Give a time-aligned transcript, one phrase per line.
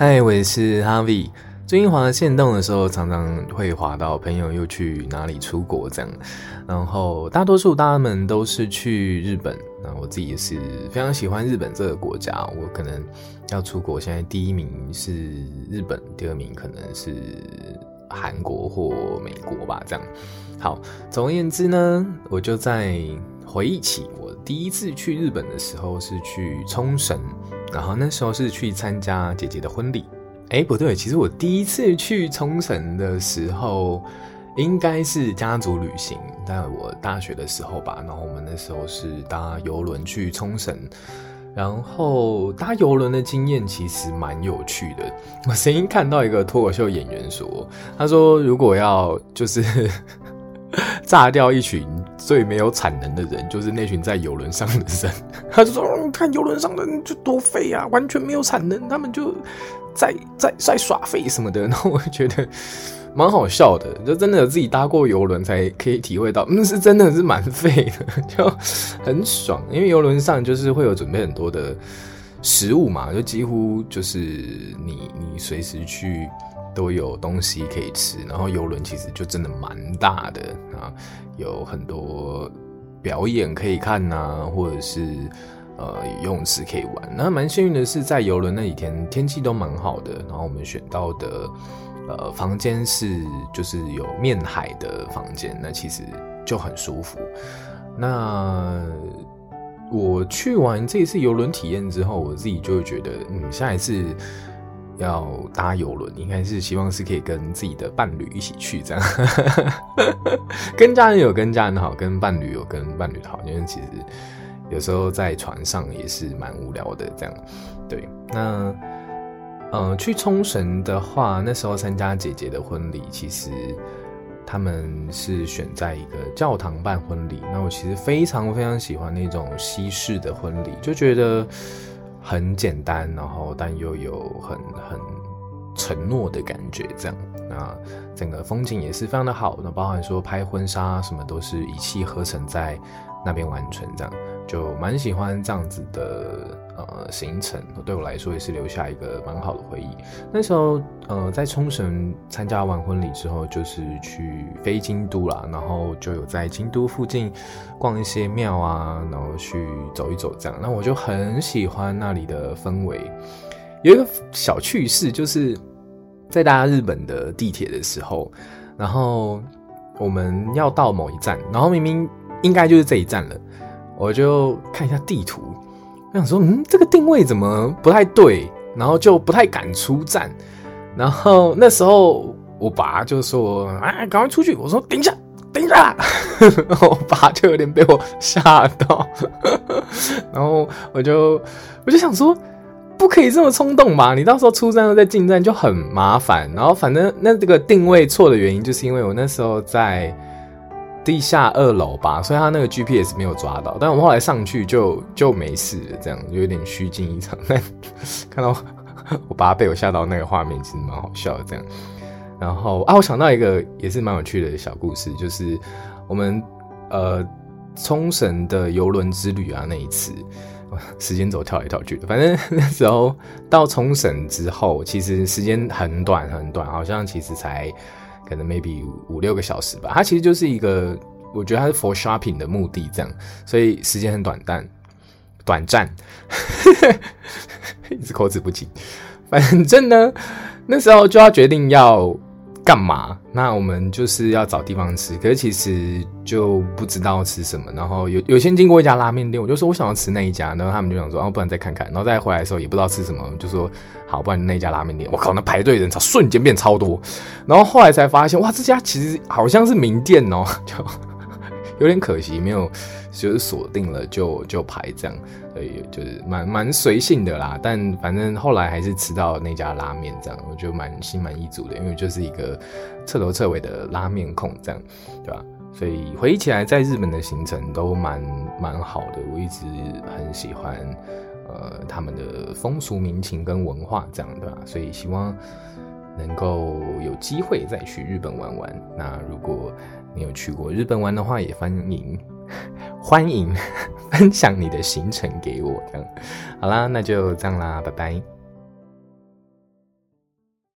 [0.00, 1.28] 嗨，我是 Harvie。
[1.66, 6.10] 最近滑限动的时候，常常会滑到朋友又去哪里出国这样。
[6.66, 9.54] 然后大多数大家们都是去日本。
[9.84, 10.58] 那我自己也是
[10.90, 12.32] 非常喜欢日本这个国家。
[12.58, 13.04] 我可能
[13.50, 15.12] 要出国，现在第一名是
[15.70, 17.14] 日本，第二名可能是
[18.08, 19.82] 韩国或美国吧。
[19.86, 20.02] 这样。
[20.58, 20.80] 好，
[21.10, 22.98] 总而言之呢，我就在
[23.44, 27.20] 回忆起我第一次去日本的时候是去冲绳。
[27.72, 30.04] 然后那时候是去参加姐姐的婚礼，
[30.50, 34.02] 哎，不对，其实我第一次去冲绳的时候，
[34.56, 38.02] 应该是家族旅行，在我大学的时候吧。
[38.06, 40.76] 然后我们那时候是搭游轮去冲绳，
[41.54, 45.04] 然后搭游轮的经验其实蛮有趣的。
[45.48, 49.90] 我曾经看到一个脱口秀演员说，他说如果要就是。
[51.04, 55.12] 炸掉一群最没有产能的人，就是那群在游轮上的人。
[55.50, 59.34] 他就说：“、看游轮上的人就多废啊，完全没有产能，他们就
[59.94, 61.62] 在在在耍废什么的。
[61.66, 62.46] ”然后我觉得
[63.14, 68.48] 蛮好笑的，就真的自己搭过游轮才可以体会到，嗯，是真的是蛮废的，就
[69.04, 69.62] 很爽。
[69.70, 71.74] 因为游轮上就是会有准备很多的
[72.42, 76.28] 食物嘛，就几乎就是你你随时去。
[76.74, 80.92] 都有东西可以吃，然后游轮其实就真的蛮大的啊，
[81.36, 82.50] 有很多
[83.02, 85.00] 表演可以看呐、或者是
[85.76, 87.14] 呃游泳池可以玩。
[87.16, 91.50] 那蛮幸运的是，在游轮那几天天气都蛮好的，然后我们选到的
[92.08, 96.02] 呃房间是就是有面海的房间，那其实
[96.46, 97.18] 就很舒服。
[97.98, 98.80] 那
[99.90, 104.04] 我去完这一次游轮体验之后，我自己就会觉得，嗯，下一次。
[105.00, 109.02] 要搭邮轮，应该是希望是可以跟自己的伴侣一起去这样，
[110.76, 113.86] 跟家人有跟家人好，跟伴侣有跟伴侣好，因为其实
[114.68, 117.34] 有时候在船上也是蛮无聊的这样。
[117.88, 118.74] 对，那
[119.72, 123.50] 呃去冲绳的话，那时候参加姐姐的婚礼，其实
[124.46, 131.46] 他们是选在一个教堂办婚礼，那我其实非常非常喜欢那种西式的婚礼，就觉得。
[132.22, 135.00] 很简单，然后但又有很很
[135.74, 137.16] 承诺的感觉，这样，
[137.48, 137.76] 那
[138.14, 142.78] 整个风景也是非常的好，那包含说拍婚纱什么都是一气呵成在
[143.24, 144.12] 那边完成，这样。
[144.50, 149.86] 就蛮喜欢这样子的呃行程，对我来说也是留下一个蛮好的回忆。
[150.32, 157.32] 那时候呃在冲绳参加完婚礼之后，就是去飞京都啦，然后就有在京都附近
[157.78, 163.00] 逛一些庙啊，然后去走一走这样，那我就很喜欢那里的氛围。
[163.84, 165.56] 有一个小趣事，就是
[166.28, 168.32] 在搭日本的地铁的时候，
[168.76, 169.40] 然后
[169.96, 172.08] 我们要到某一站，然后明明
[172.42, 173.36] 应该就是这一站了。
[174.00, 175.42] 我就看一下地图，
[176.10, 178.50] 我想说，嗯，这个定位怎么不太对？
[178.74, 180.34] 然后就不太敢出站。
[180.96, 185.14] 然后那时候我爸就说：“啊，赶快出去！”我说：“等一下，
[185.52, 185.94] 等一下。”
[186.80, 189.06] 我爸就有点被我吓到。
[190.32, 191.38] 然后我就
[191.84, 192.34] 我就想说，
[192.96, 194.14] 不可以这么冲动吧？
[194.14, 196.50] 你到时候出站了再进站就很麻烦。
[196.54, 200.16] 然后反正那这个定位错的原因，就是因为我那时候在。
[201.02, 207.38] 地下二楼吧，所以他那个 GPS 没有抓到，但我们后来上去就就没事了，这样有点虚惊一场。
[207.48, 207.60] 但
[208.28, 208.54] 看到
[209.26, 211.44] 我爸被我吓到那个画面，其实蛮好笑的。
[211.44, 211.64] 这样，
[212.38, 215.58] 然后啊，我想到一个也是蛮有趣的小故事，就是
[216.06, 216.42] 我们
[216.90, 217.26] 呃
[217.74, 220.12] 冲绳的游轮之旅啊，那一次
[220.98, 223.16] 时间轴跳来跳去的，反正 那时候
[223.48, 227.72] 到冲绳之后，其实时间很短很短，好像其实才。
[228.30, 230.96] 可能 maybe 五六个小时吧，它其实就是一个，
[231.34, 233.12] 我觉得它是 for shopping 的目的这样，
[233.44, 234.66] 所以时间很短暂，
[235.44, 235.92] 短暂，
[237.90, 238.68] 一直口齿不清。
[239.28, 240.12] 反正呢，
[240.66, 242.16] 那时候就要决定要。
[242.64, 243.18] 干嘛？
[243.32, 247.72] 那我们就是要找地方吃，可是其实就不知道吃什么。
[247.74, 251.86] 然后有有先经过一家拉面店，我就说我想要吃那一家，然后他们就想说，哦，不然再看看。
[251.88, 253.70] 然后再回来的时候也不知道吃什么，就说
[254.06, 255.08] 好，不然那家拉面店。
[255.12, 257.00] 我靠，那排队人潮瞬间变超多。
[257.46, 260.74] 然后后来才发现，哇，这家其实好像是名店哦，就
[261.80, 262.70] 有点可惜，没有
[263.10, 265.16] 就是锁定了就就排这样。
[265.52, 272.56] 所以就是蛮蛮随性的啦，但反正后来还是吃到那家拉面，这样我就蛮心满意足的，因为就是一个
[273.04, 274.80] 彻头彻尾的拉面控，这样
[275.24, 275.44] 对吧？
[275.72, 278.22] 所以回忆起来，在日本的行程都蛮
[278.60, 279.64] 蛮好的，我一直
[280.16, 280.76] 很喜欢
[281.48, 284.56] 呃他们的风俗民情跟文化，这样对吧？
[284.64, 285.36] 所以希望
[286.16, 288.82] 能够有机会再去日本玩玩。
[288.96, 289.72] 那如果
[290.14, 292.18] 你有去过日本玩的话，也欢迎。
[293.00, 293.54] 欢迎
[294.10, 296.06] 分享你的行程给我，这样
[296.60, 298.39] 好啦，那就这样啦，拜拜。